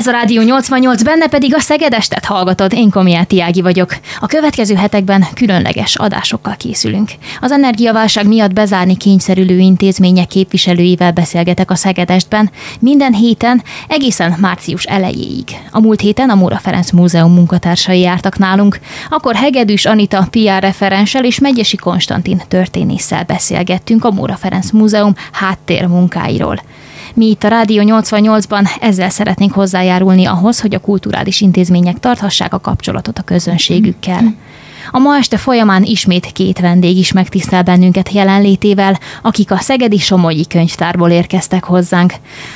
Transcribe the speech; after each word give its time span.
Ez 0.00 0.06
a 0.06 0.10
Rádió 0.10 0.42
88, 0.42 1.02
benne 1.02 1.28
pedig 1.28 1.54
a 1.54 1.60
Szegedestet 1.60 2.24
hallgatod. 2.24 2.72
Én 2.72 2.90
Komiáti 2.90 3.40
Ági 3.40 3.60
vagyok. 3.60 3.96
A 4.20 4.26
következő 4.26 4.74
hetekben 4.74 5.26
különleges 5.34 5.96
adásokkal 5.96 6.54
készülünk. 6.56 7.10
Az 7.40 7.52
energiaválság 7.52 8.26
miatt 8.26 8.52
bezárni 8.52 8.96
kényszerülő 8.96 9.58
intézmények 9.58 10.26
képviselőivel 10.26 11.12
beszélgetek 11.12 11.70
a 11.70 11.74
Szegedestben 11.74 12.50
minden 12.78 13.14
héten 13.14 13.62
egészen 13.88 14.36
március 14.38 14.84
elejéig. 14.84 15.48
A 15.70 15.80
múlt 15.80 16.00
héten 16.00 16.30
a 16.30 16.34
Móra 16.34 16.58
Ferenc 16.58 16.90
Múzeum 16.90 17.32
munkatársai 17.34 18.00
jártak 18.00 18.38
nálunk, 18.38 18.80
akkor 19.10 19.34
Hegedűs 19.34 19.84
Anita 19.84 20.28
PR 20.30 20.60
referenssel 20.60 21.24
és 21.24 21.38
Megyesi 21.38 21.76
Konstantin 21.76 22.42
történésszel 22.48 23.24
beszélgettünk 23.24 24.04
a 24.04 24.10
Móra 24.10 24.34
Ferenc 24.36 24.70
Múzeum 24.70 25.14
háttér 25.32 25.86
munkáiról. 25.86 26.60
Mi 27.14 27.26
itt 27.26 27.44
a 27.44 27.48
Rádió 27.48 27.82
88-ban 27.86 28.68
ezzel 28.80 29.10
szeretnénk 29.10 29.52
hozzájárulni 29.52 30.24
ahhoz, 30.24 30.60
hogy 30.60 30.74
a 30.74 30.80
kulturális 30.80 31.40
intézmények 31.40 31.98
tarthassák 31.98 32.54
a 32.54 32.60
kapcsolatot 32.60 33.18
a 33.18 33.22
közönségükkel. 33.22 34.34
A 34.90 34.98
ma 34.98 35.16
este 35.16 35.36
folyamán 35.36 35.82
ismét 35.82 36.32
két 36.32 36.58
vendég 36.58 36.96
is 36.96 37.12
megtisztel 37.12 37.62
bennünket 37.62 38.12
jelenlétével, 38.12 38.98
akik 39.22 39.50
a 39.50 39.58
Szegedi 39.58 39.98
Somogyi 39.98 40.46
könyvtárból 40.46 41.10
érkeztek 41.10 41.64
hozzánk. 41.64 42.12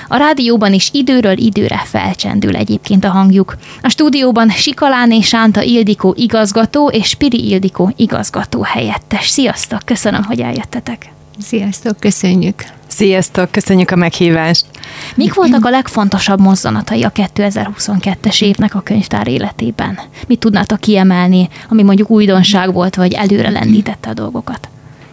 A 0.08 0.16
rádióban 0.16 0.72
is 0.72 0.90
időről 0.92 1.38
időre 1.38 1.82
felcsendül 1.84 2.56
egyébként 2.56 3.04
a 3.04 3.10
hangjuk. 3.10 3.56
A 3.82 3.88
stúdióban 3.88 4.50
Sikaláné 4.50 5.20
Sánta 5.20 5.62
Ildikó 5.62 6.14
igazgató 6.16 6.88
és 6.88 7.08
Spiri 7.08 7.48
Ildikó 7.48 7.92
igazgató 7.96 8.62
helyettes. 8.62 9.28
Sziasztok, 9.28 9.80
köszönöm, 9.84 10.22
hogy 10.22 10.40
eljöttetek. 10.40 11.12
Sziasztok, 11.38 12.00
köszönjük! 12.00 12.64
Sziasztok, 12.96 13.50
köszönjük 13.50 13.90
a 13.90 13.96
meghívást! 13.96 14.66
Mik 15.16 15.34
voltak 15.34 15.64
a 15.64 15.70
legfontosabb 15.70 16.40
mozzanatai 16.40 17.02
a 17.02 17.12
2022-es 17.12 18.42
évnek 18.42 18.74
a 18.74 18.80
könyvtár 18.80 19.28
életében? 19.28 19.98
Mit 20.26 20.38
tudnátok 20.38 20.80
kiemelni, 20.80 21.48
ami 21.68 21.82
mondjuk 21.82 22.10
újdonság 22.10 22.72
volt, 22.72 22.94
vagy 22.94 23.12
előre 23.12 23.50
lendítette 23.50 24.08
a 24.08 24.14
dolgokat? 24.14 24.68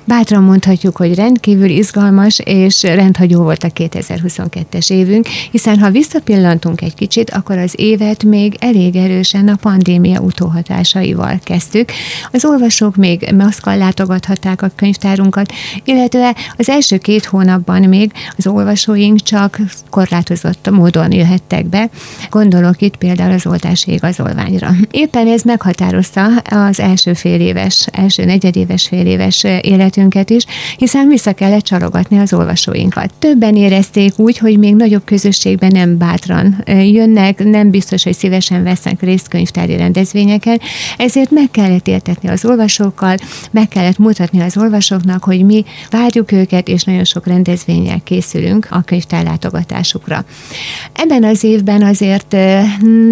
Bátran 0.06 0.44
mondhatjuk, 0.44 0.98
hogy 0.98 1.16
rendkívül 1.16 1.70
izgalmas 1.70 2.40
és 2.40 2.84
rendhagyó 2.84 3.42
volt 3.42 3.64
a 3.64 3.68
2022-es 3.68 4.92
évünk, 4.92 5.28
hiszen 5.28 5.80
ha 5.80 5.90
visszapillantunk 5.90 6.82
egy 6.82 6.94
kicsit, 6.94 7.30
akkor 7.30 7.58
az 7.58 7.74
évet 7.76 8.24
még 8.24 8.56
elég 8.60 8.96
erősen 8.96 9.48
a 9.48 9.56
pandémia 9.56 10.20
utóhatásaival 10.20 11.40
kezdtük. 11.44 11.92
Az 12.32 12.46
olvasók 12.46 12.96
még 12.96 13.34
maszkal 13.38 13.78
látogathatták 13.78 14.62
a 14.62 14.72
könyvtárunkat, 14.76 15.54
illetve 15.84 16.36
az 16.58 16.70
első 16.70 16.98
két 16.98 17.26
hónapban 17.26 17.82
még 17.82 18.12
az 18.38 18.48
olvasóink 18.48 19.22
csak 19.22 19.60
korlátozott 19.90 20.70
módon 20.70 21.12
jöhettek 21.12 21.66
be. 21.66 21.90
Gondolok 22.30 22.82
itt 22.82 22.96
például 22.96 23.34
az 23.34 23.46
oltási 23.46 23.92
igazolványra. 23.92 24.72
Éppen 24.92 25.28
ez 25.28 25.42
meghatározta 25.42 26.26
az 26.38 26.80
első 26.80 27.14
fél 27.14 27.40
éves, 27.40 27.88
első 27.92 28.26
negyedéves 28.26 28.88
fél 28.88 29.06
éves 29.06 29.44
életünket, 29.44 29.90
életünket 29.98 30.30
is, 30.30 30.46
hiszen 30.78 31.08
vissza 31.08 31.34
kellett 31.34 31.64
csalogatni 31.64 32.20
az 32.20 32.34
olvasóinkat. 32.34 33.14
Többen 33.20 33.56
érezték 33.56 34.20
úgy, 34.20 34.38
hogy 34.38 34.58
még 34.58 34.76
nagyobb 34.76 35.04
közösségben 35.06 35.72
nem 35.74 35.98
bátran 35.98 36.64
jönnek, 36.66 37.44
nem 37.44 37.70
biztos, 37.70 38.04
hogy 38.04 38.14
szívesen 38.14 38.64
vesznek 38.64 39.02
részt 39.02 39.28
könyvtári 39.28 39.78
rendezvényeken, 39.78 40.60
ezért 40.98 41.32
meg 41.32 41.52
kellett 41.52 41.88
értetni 41.88 42.30
az 42.30 42.46
olvasókkal, 42.46 43.16
meg 43.52 43.68
kellett 43.68 43.98
mutatni 43.98 44.42
az 44.42 44.58
olvasóknak, 44.58 45.24
hogy 45.24 45.46
mi 45.46 45.66
várjuk 45.90 46.32
őket, 46.32 46.68
és 46.68 46.84
nagyon 46.84 47.04
sok 47.04 47.28
rendezvényel 47.28 48.02
készülünk 48.04 48.68
a 48.70 48.82
könyvtár 48.82 49.24
látogatásukra. 49.24 50.26
Ebben 50.94 51.24
az 51.24 51.44
évben 51.44 51.84
azért 51.84 52.36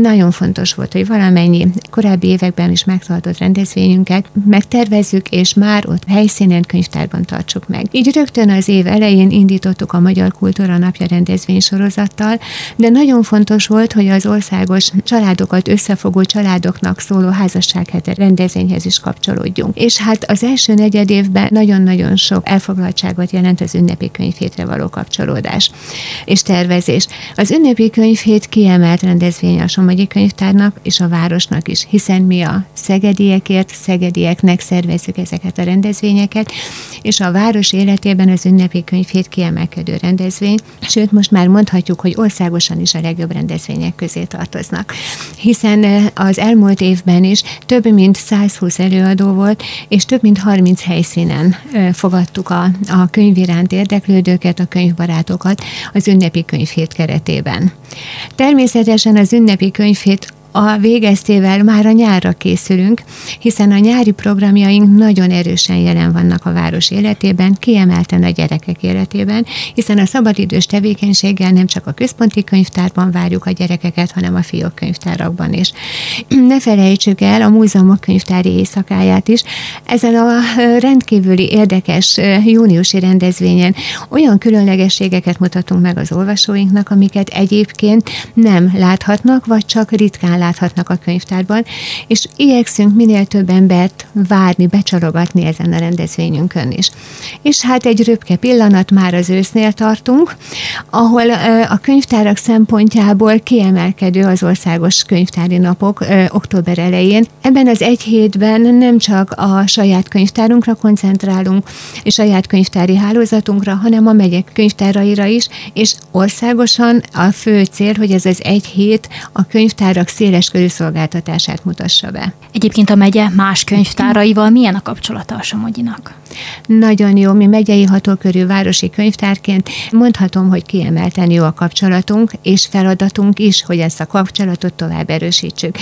nagyon 0.02 0.32
fontos 0.32 0.74
volt, 0.74 0.94
hogy 0.94 1.08
valamennyi 1.08 1.68
korábbi 1.90 2.28
években 2.28 2.72
is 2.72 2.84
megtartott 2.84 3.38
rendezvényünket 3.38 4.26
megtervezzük, 4.46 5.30
és 5.30 5.54
már 5.54 5.88
ott 5.88 6.04
helyszínen 6.08 6.62
könyvtárban 6.70 7.26
tartsuk 7.26 7.68
meg. 7.68 7.86
Így 7.92 8.14
rögtön 8.14 8.50
az 8.50 8.68
év 8.68 8.88
elején 8.88 9.30
indítottuk 9.30 9.94
a 9.94 10.00
Magyar 10.00 10.32
Kultúra 10.32 10.78
Napja 10.78 11.06
rendezvény 11.06 11.60
sorozattal, 11.60 12.40
de 12.76 12.90
nagyon 12.90 13.24
fontos 13.24 13.68
volt, 13.68 13.94
hogy 13.94 14.08
az 14.08 14.26
országos 14.26 14.92
családokat 15.04 15.68
összefogó 15.68 16.24
családoknak 16.24 17.00
szóló 17.00 17.30
házassághete 17.30 18.14
rendezvényhez 18.14 18.86
is 18.86 19.00
kapcsolódjunk. 19.00 19.78
És 19.78 19.98
hát 19.98 20.32
az 20.32 20.44
első 20.44 20.74
negyed 20.74 21.10
évben 21.10 21.48
nagyon-nagyon 21.52 22.16
sok 22.16 22.50
elfoglaltságot 22.50 23.32
jelent 23.32 23.62
az 23.62 23.76
ünnepi 23.76 24.12
könyvhétre 24.12 24.66
való 24.66 24.88
kapcsolódás 24.88 25.72
és 26.26 26.42
tervezés. 26.42 27.08
Az 27.36 27.52
ünnepi 27.52 27.90
könyvhét 27.90 28.46
kiemelt 28.46 29.02
rendezvény 29.02 29.62
a 29.62 29.68
Somogyi 29.68 30.08
Könyvtárnak 30.08 30.80
és 30.84 31.00
a 31.00 31.08
városnak 31.08 31.68
is, 31.68 31.86
hiszen 31.90 32.22
mi 32.22 32.42
a 32.42 32.66
szegediekért, 32.74 33.70
szegedieknek 33.74 34.60
szervezzük 34.60 35.18
ezeket 35.18 35.58
a 35.58 35.64
rendezvényeket, 35.64 36.52
és 37.02 37.20
a 37.20 37.32
város 37.32 37.74
életében 37.74 38.30
az 38.30 38.46
ünnepi 38.46 38.84
könyvhét 38.84 39.28
kiemelkedő 39.28 39.98
rendezvény, 40.02 40.58
sőt 40.82 41.12
most 41.12 41.32
már 41.32 41.48
mondhatjuk, 41.48 42.00
hogy 42.00 42.14
országosan 42.18 42.80
is 42.80 42.94
a 42.94 43.02
legjobb 43.02 43.32
rendezvények 43.32 43.96
közé 43.96 44.24
tartoznak. 44.24 44.94
Hiszen 45.38 45.84
eh, 45.84 46.06
az 46.14 46.40
elmúlt 46.40 46.82
évben 46.82 47.24
is 47.24 47.44
több 47.66 47.92
mint 47.92 48.16
120 48.16 48.80
előadó 48.80 49.34
volt, 49.34 49.64
és 49.88 50.06
több 50.06 50.22
mint 50.22 50.38
30 50.38 50.84
helyszínen 50.84 51.56
eh, 51.74 51.94
fogadtuk 51.94 52.50
a, 52.50 52.64
a 52.88 53.08
könyv 53.12 53.38
iránt 53.38 53.72
érdeklődőket, 53.72 54.60
a 54.60 54.66
könyvbarátokat 54.66 55.64
az 55.94 56.08
ünnepi 56.08 56.46
könyvhét 56.46 56.94
keretében. 56.94 57.72
Természetesen 58.36 59.18
az 59.18 59.34
ünnepi 59.34 59.72
könyvhét 59.72 60.34
a 60.52 60.78
végeztével 60.78 61.64
már 61.64 61.86
a 61.86 61.92
nyárra 61.92 62.32
készülünk, 62.32 63.02
hiszen 63.40 63.72
a 63.72 63.78
nyári 63.78 64.12
programjaink 64.12 64.98
nagyon 64.98 65.32
erősen 65.32 65.78
jelen 65.78 66.12
vannak 66.12 66.46
a 66.46 66.54
város 66.54 66.92
életében, 66.92 67.56
kiemelten 67.60 68.24
a 68.24 68.30
gyerekek 68.30 68.84
életében, 68.84 69.46
hiszen 69.74 69.98
a 69.98 70.06
szabadidős 70.06 70.66
tevékenységgel 70.66 71.52
nem 71.52 71.66
csak 71.66 71.88
a 71.88 71.92
központi 71.92 72.44
könyvtárban 72.44 73.12
várjuk 73.12 73.46
a 73.46 73.52
gyerekeket, 73.52 74.12
hanem 74.12 74.36
a 74.36 74.44
fiók 74.44 74.76
könyvtárakban 74.76 75.54
is. 75.54 75.72
Ne 76.28 76.60
felejtsük 76.60 77.22
el 77.22 77.42
a 77.42 77.50
múzeumok 77.50 78.00
könyvtári 78.00 78.50
éjszakáját 78.50 79.28
is. 79.28 79.44
Ezen 79.86 80.16
a 80.16 80.40
rendkívüli 80.80 81.52
érdekes 81.52 82.20
júniusi 82.46 83.00
rendezvényen 83.00 83.76
olyan 84.10 84.38
különlegességeket 84.38 85.40
mutatunk 85.40 85.82
meg 85.82 85.98
az 85.98 86.12
olvasóinknak, 86.12 86.90
amiket 86.90 87.30
egyébként 87.30 88.10
nem 88.34 88.72
láthatnak, 88.78 89.46
vagy 89.46 89.66
csak 89.66 89.92
ritkán 89.92 90.39
láthatnak 90.40 90.90
a 90.90 91.00
könyvtárban, 91.04 91.66
és 92.08 92.26
igyekszünk 92.36 92.96
minél 92.96 93.26
több 93.26 93.50
embert 93.50 94.06
várni, 94.28 94.68
becsalogatni 94.68 95.46
ezen 95.46 95.74
a 95.74 95.78
rendezvényünkön 95.78 96.72
is. 96.72 96.90
És 97.42 97.62
hát 97.62 97.86
egy 97.86 98.04
röpke 98.04 98.36
pillanat 98.36 98.92
már 98.92 99.14
az 99.14 99.30
ősznél 99.30 99.72
tartunk, 99.72 100.36
ahol 100.90 101.30
a 101.70 101.78
könyvtárak 101.82 102.38
szempontjából 102.38 103.40
kiemelkedő 103.40 104.24
az 104.24 104.44
országos 104.44 105.04
könyvtári 105.04 105.58
napok 105.58 106.06
október 106.30 106.80
elején. 106.80 107.26
Ebben 107.42 107.68
az 107.68 107.82
egy 107.82 108.02
hétben 108.02 108.62
nem 108.62 108.98
csak 108.98 109.32
a 109.32 109.68
saját 109.68 110.08
könyvtárunkra 110.08 110.76
koncentrálunk, 110.76 111.70
és 112.04 112.14
saját 112.14 112.48
könyvtári 112.48 112.96
hálózatunkra, 112.96 113.76
hanem 113.76 114.08
a 114.08 114.14
megyek 114.14 114.52
könyvtáraira 114.54 115.26
is, 115.26 115.48
és 115.74 115.94
országosan 116.12 117.04
a 117.14 117.32
fő 117.32 117.64
cél, 117.64 117.94
hogy 117.98 118.12
ez 118.12 118.26
az 118.26 118.44
egy 118.44 118.66
hét 118.66 119.10
a 119.32 119.46
könyvtárak 119.46 120.08
szél 120.08 120.29
széles 120.30 120.50
körű 120.50 120.68
szolgáltatását 120.68 121.66
mutassa 121.66 122.12
be. 122.12 122.34
Egyébként 122.52 122.90
a 122.90 122.96
megye 122.96 123.30
más 123.30 123.64
könyvtáraival 123.64 124.50
milyen 124.50 124.76
a 124.76 124.82
kapcsolata 124.82 125.36
a 125.36 125.42
Somogyinak? 125.42 126.14
Nagyon 126.66 127.18
jó, 127.18 127.34
mi 127.34 127.46
megyei 127.46 127.84
hatókörű 127.84 128.46
városi 128.46 128.90
könyvtárként 128.90 129.70
mondhatom, 129.92 130.50
hogy 130.50 130.66
kiemelten 130.66 131.32
jó 131.32 131.44
a 131.44 131.54
kapcsolatunk, 131.54 132.32
és 132.42 132.68
feladatunk 132.72 133.40
is, 133.40 133.64
hogy 133.64 133.80
ezt 133.80 134.00
a 134.00 134.06
kapcsolatot 134.06 134.74
tovább 134.74 135.10
erősítsük. 135.10 135.76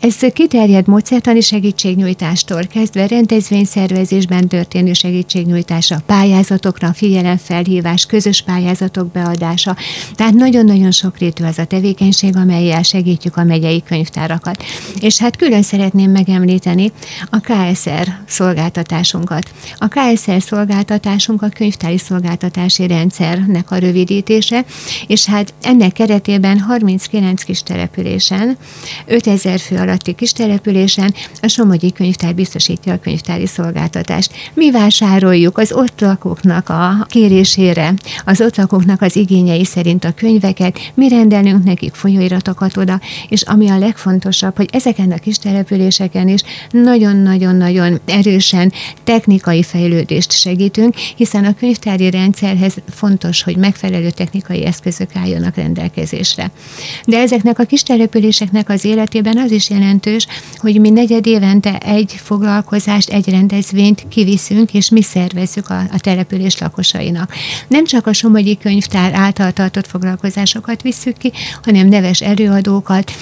Ez 0.00 0.16
kiterjed 0.32 0.86
módszertani 0.86 1.40
segítségnyújtástól 1.40 2.62
kezdve 2.66 3.06
rendezvényszervezésben 3.06 4.48
történő 4.48 4.92
segítségnyújtása, 4.92 6.02
pályázatokra 6.06 6.92
figyelemfelhívás, 6.92 8.06
közös 8.06 8.42
pályázatok 8.42 9.10
beadása. 9.12 9.76
Tehát 10.14 10.34
nagyon-nagyon 10.34 10.90
sokrétű 10.90 11.44
az 11.44 11.58
a 11.58 11.64
tevékenység, 11.64 12.36
amelyel 12.36 12.82
segítjük 12.82 13.36
a 13.36 13.44
megyei 13.44 13.80
könyvtárakat. 13.94 14.64
És 15.00 15.18
hát 15.18 15.36
külön 15.36 15.62
szeretném 15.62 16.10
megemlíteni 16.10 16.92
a 17.30 17.38
KSR 17.40 18.08
szolgáltatásunkat. 18.26 19.50
A 19.78 19.88
KSR 19.88 20.42
szolgáltatásunk 20.42 21.42
a 21.42 21.48
könyvtári 21.48 21.98
szolgáltatási 21.98 22.86
rendszernek 22.86 23.70
a 23.70 23.76
rövidítése, 23.76 24.64
és 25.06 25.26
hát 25.26 25.54
ennek 25.62 25.92
keretében 25.92 26.58
39 26.58 27.42
kis 27.42 27.62
településen, 27.62 28.56
5000 29.06 29.60
fő 29.60 29.76
alatti 29.76 30.12
kis 30.12 30.32
településen 30.32 31.14
a 31.42 31.48
Somogyi 31.48 31.92
Könyvtár 31.92 32.34
biztosítja 32.34 32.92
a 32.92 32.98
könyvtári 32.98 33.46
szolgáltatást. 33.46 34.32
Mi 34.54 34.70
vásároljuk 34.70 35.58
az 35.58 35.72
ott 35.72 36.00
lakóknak 36.00 36.68
a 36.68 37.06
kérésére, 37.08 37.94
az 38.24 38.40
ott 38.40 38.56
lakóknak 38.56 39.02
az 39.02 39.16
igényei 39.16 39.64
szerint 39.64 40.04
a 40.04 40.12
könyveket, 40.12 40.78
mi 40.94 41.08
rendelünk 41.08 41.64
nekik 41.64 41.94
folyóiratokat 41.94 42.76
oda, 42.76 43.00
és 43.28 43.42
ami 43.42 43.68
a 43.68 43.78
legfontosabb, 43.84 44.56
hogy 44.56 44.68
ezeken 44.72 45.10
a 45.10 45.18
kis 45.18 45.36
településeken 45.36 46.28
is 46.28 46.40
nagyon-nagyon-nagyon 46.70 48.00
erősen 48.04 48.72
technikai 49.04 49.62
fejlődést 49.62 50.32
segítünk, 50.32 50.94
hiszen 51.16 51.44
a 51.44 51.54
könyvtári 51.54 52.10
rendszerhez 52.10 52.74
fontos, 52.90 53.42
hogy 53.42 53.56
megfelelő 53.56 54.10
technikai 54.10 54.64
eszközök 54.64 55.16
álljanak 55.16 55.56
rendelkezésre. 55.56 56.50
De 57.04 57.18
ezeknek 57.18 57.58
a 57.58 57.64
kis 57.64 57.82
településeknek 57.82 58.68
az 58.68 58.84
életében 58.84 59.38
az 59.38 59.50
is 59.50 59.70
jelentős, 59.70 60.26
hogy 60.56 60.80
mi 60.80 60.90
negyed 60.90 61.26
évente 61.26 61.78
egy 61.78 62.12
foglalkozást, 62.22 63.10
egy 63.10 63.28
rendezvényt 63.28 64.06
kiviszünk, 64.08 64.74
és 64.74 64.90
mi 64.90 65.02
szervezzük 65.02 65.68
a, 65.68 65.78
a 65.78 65.98
település 65.98 66.58
lakosainak. 66.58 67.32
Nem 67.68 67.84
csak 67.84 68.06
a 68.06 68.12
Somogyi 68.12 68.58
Könyvtár 68.58 69.12
által 69.14 69.52
tartott 69.52 69.86
foglalkozásokat 69.86 70.82
visszük 70.82 71.16
ki, 71.16 71.32
hanem 71.62 71.88
neves 71.88 72.20
előadókat 72.20 73.12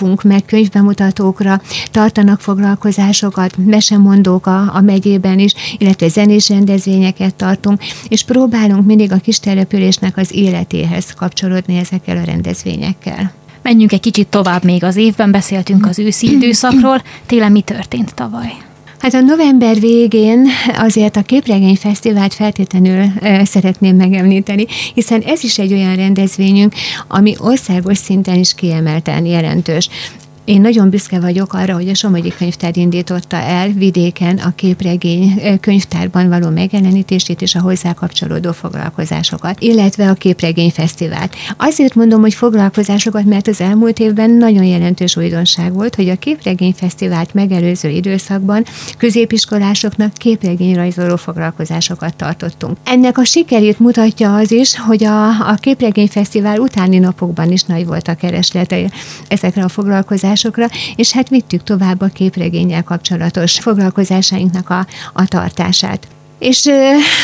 hívunk 0.00 0.22
meg 0.22 0.44
könyvbemutatókra, 0.44 1.60
tartanak 1.90 2.40
foglalkozásokat, 2.40 3.56
mesemondók 3.56 4.46
a, 4.46 4.74
a 4.74 4.80
megyében 4.80 5.38
is, 5.38 5.54
illetve 5.78 6.08
zenés 6.08 6.48
rendezvényeket 6.48 7.34
tartunk, 7.34 7.82
és 8.08 8.24
próbálunk 8.24 8.86
mindig 8.86 9.12
a 9.12 9.16
kis 9.16 9.40
településnek 9.40 10.16
az 10.16 10.34
életéhez 10.34 11.14
kapcsolódni 11.14 11.76
ezekkel 11.76 12.16
a 12.16 12.24
rendezvényekkel. 12.24 13.32
Menjünk 13.62 13.92
egy 13.92 14.00
kicsit 14.00 14.28
tovább 14.28 14.64
még 14.64 14.84
az 14.84 14.96
évben, 14.96 15.30
beszéltünk 15.30 15.86
az 15.86 15.98
őszi 15.98 16.30
időszakról. 16.30 17.02
Télen 17.26 17.52
mi 17.52 17.60
történt 17.60 18.14
tavaly? 18.14 18.69
Hát 19.00 19.14
a 19.14 19.20
november 19.20 19.80
végén 19.80 20.48
azért 20.76 21.16
a 21.16 21.22
Képregény 21.22 21.76
Fesztivált 21.76 22.34
feltétlenül 22.34 23.04
szeretném 23.44 23.96
megemlíteni, 23.96 24.66
hiszen 24.94 25.20
ez 25.20 25.44
is 25.44 25.58
egy 25.58 25.72
olyan 25.72 25.96
rendezvényünk, 25.96 26.72
ami 27.08 27.34
országos 27.38 27.98
szinten 27.98 28.38
is 28.38 28.54
kiemelten 28.54 29.24
jelentős. 29.24 29.88
Én 30.44 30.60
nagyon 30.60 30.90
büszke 30.90 31.20
vagyok 31.20 31.52
arra, 31.52 31.74
hogy 31.74 31.88
a 31.88 31.94
Somogyi 31.94 32.32
Könyvtár 32.38 32.76
indította 32.76 33.36
el 33.36 33.68
vidéken 33.68 34.38
a 34.38 34.52
képregény 34.54 35.40
könyvtárban 35.60 36.28
való 36.28 36.48
megjelenítését 36.48 37.42
és 37.42 37.54
a 37.54 37.60
hozzá 37.60 37.92
kapcsolódó 37.92 38.52
foglalkozásokat, 38.52 39.60
illetve 39.60 40.08
a 40.08 40.14
képregény 40.14 40.70
fesztivált. 40.70 41.34
Azért 41.56 41.94
mondom, 41.94 42.20
hogy 42.20 42.34
foglalkozásokat, 42.34 43.24
mert 43.24 43.48
az 43.48 43.60
elmúlt 43.60 43.98
évben 43.98 44.30
nagyon 44.30 44.64
jelentős 44.64 45.16
újdonság 45.16 45.72
volt, 45.72 45.94
hogy 45.94 46.08
a 46.08 46.16
képregény 46.16 46.74
fesztivált 46.76 47.34
megelőző 47.34 47.88
időszakban 47.88 48.64
középiskolásoknak 48.98 50.12
rajzoló 50.74 51.16
foglalkozásokat 51.16 52.16
tartottunk. 52.16 52.76
Ennek 52.84 53.18
a 53.18 53.24
sikerét 53.24 53.78
mutatja 53.78 54.34
az 54.34 54.50
is, 54.52 54.78
hogy 54.78 55.04
a, 55.04 55.28
a 55.28 55.54
képregény 55.60 56.08
fesztivál 56.08 56.58
utáni 56.58 56.98
napokban 56.98 57.52
is 57.52 57.62
nagy 57.62 57.86
volt 57.86 58.08
a 58.08 58.14
kereslete 58.14 58.90
ezekre 59.28 59.64
a 59.64 59.68
foglalkozásokra, 59.68 60.29
foglalkozásokra, 60.36 60.94
és 60.96 61.12
hát 61.12 61.28
vittük 61.28 61.62
tovább 61.62 62.00
a 62.00 62.06
képregényel 62.06 62.82
kapcsolatos 62.82 63.58
foglalkozásainknak 63.58 64.70
a, 64.70 64.86
a 65.12 65.26
tartását. 65.26 66.06
És 66.40 66.70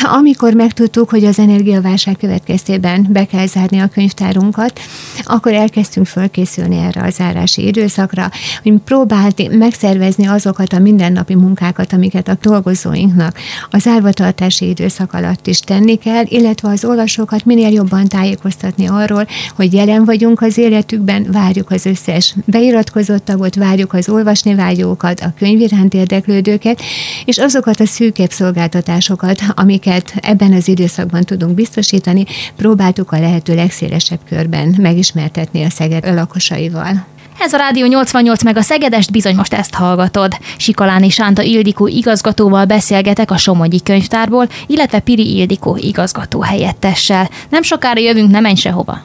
amikor 0.03 0.53
megtudtuk, 0.53 1.09
hogy 1.09 1.25
az 1.25 1.39
energiaválság 1.39 2.17
következtében 2.17 3.07
be 3.09 3.25
kell 3.25 3.47
zárni 3.47 3.79
a 3.79 3.87
könyvtárunkat, 3.87 4.79
akkor 5.23 5.53
elkezdtünk 5.53 6.05
fölkészülni 6.07 6.77
erre 6.77 7.01
a 7.01 7.09
zárási 7.09 7.65
időszakra, 7.65 8.29
hogy 8.63 8.73
próbálni 8.85 9.47
megszervezni 9.51 10.27
azokat 10.27 10.73
a 10.73 10.79
mindennapi 10.79 11.35
munkákat, 11.35 11.93
amiket 11.93 12.27
a 12.27 12.37
dolgozóinknak 12.41 13.37
a 13.69 13.77
zárvatartási 13.77 14.67
időszak 14.67 15.13
alatt 15.13 15.47
is 15.47 15.59
tenni 15.59 15.95
kell, 15.95 16.23
illetve 16.27 16.69
az 16.69 16.85
olvasókat 16.85 17.45
minél 17.45 17.69
jobban 17.69 18.07
tájékoztatni 18.07 18.87
arról, 18.87 19.27
hogy 19.55 19.73
jelen 19.73 20.05
vagyunk 20.05 20.41
az 20.41 20.57
életükben, 20.57 21.27
várjuk 21.31 21.71
az 21.71 21.85
összes 21.85 22.35
beiratkozott 22.45 23.25
tagot, 23.25 23.55
várjuk 23.55 23.93
az 23.93 24.09
olvasni 24.09 24.55
vágyókat, 24.55 25.19
a 25.19 25.33
könyv 25.37 25.59
iránt 25.59 25.93
érdeklődőket, 25.93 26.81
és 27.25 27.37
azokat 27.37 27.79
a 27.79 27.85
szűkebb 27.85 28.31
szolgáltatásokat, 28.31 29.05
szolgáltatásokat, 29.07 29.57
amiket 29.59 30.13
ebben 30.21 30.53
az 30.53 30.67
időszakban 30.67 31.23
tudunk 31.23 31.53
biztosítani, 31.53 32.25
próbáltuk 32.55 33.11
a 33.11 33.19
lehető 33.19 33.55
legszélesebb 33.55 34.19
körben 34.29 34.75
megismertetni 34.77 35.63
a 35.63 35.69
Szeged 35.69 36.13
lakosaival. 36.13 37.05
Ez 37.39 37.53
a 37.53 37.57
Rádió 37.57 37.85
88 37.85 38.43
meg 38.43 38.57
a 38.57 38.61
Szegedest 38.61 39.11
bizony 39.11 39.35
most 39.35 39.53
ezt 39.53 39.73
hallgatod. 39.73 40.37
Sikaláni 40.57 41.09
Sánta 41.09 41.41
Ildikó 41.41 41.87
igazgatóval 41.87 42.65
beszélgetek 42.65 43.31
a 43.31 43.37
Somogyi 43.37 43.81
könyvtárból, 43.81 44.47
illetve 44.67 44.99
Piri 44.99 45.37
Ildikó 45.37 45.77
igazgató 45.81 46.41
helyettessel. 46.41 47.29
Nem 47.49 47.61
sokára 47.61 47.99
jövünk, 47.99 48.31
nem 48.31 48.41
menj 48.41 48.55
sehova. 48.55 49.01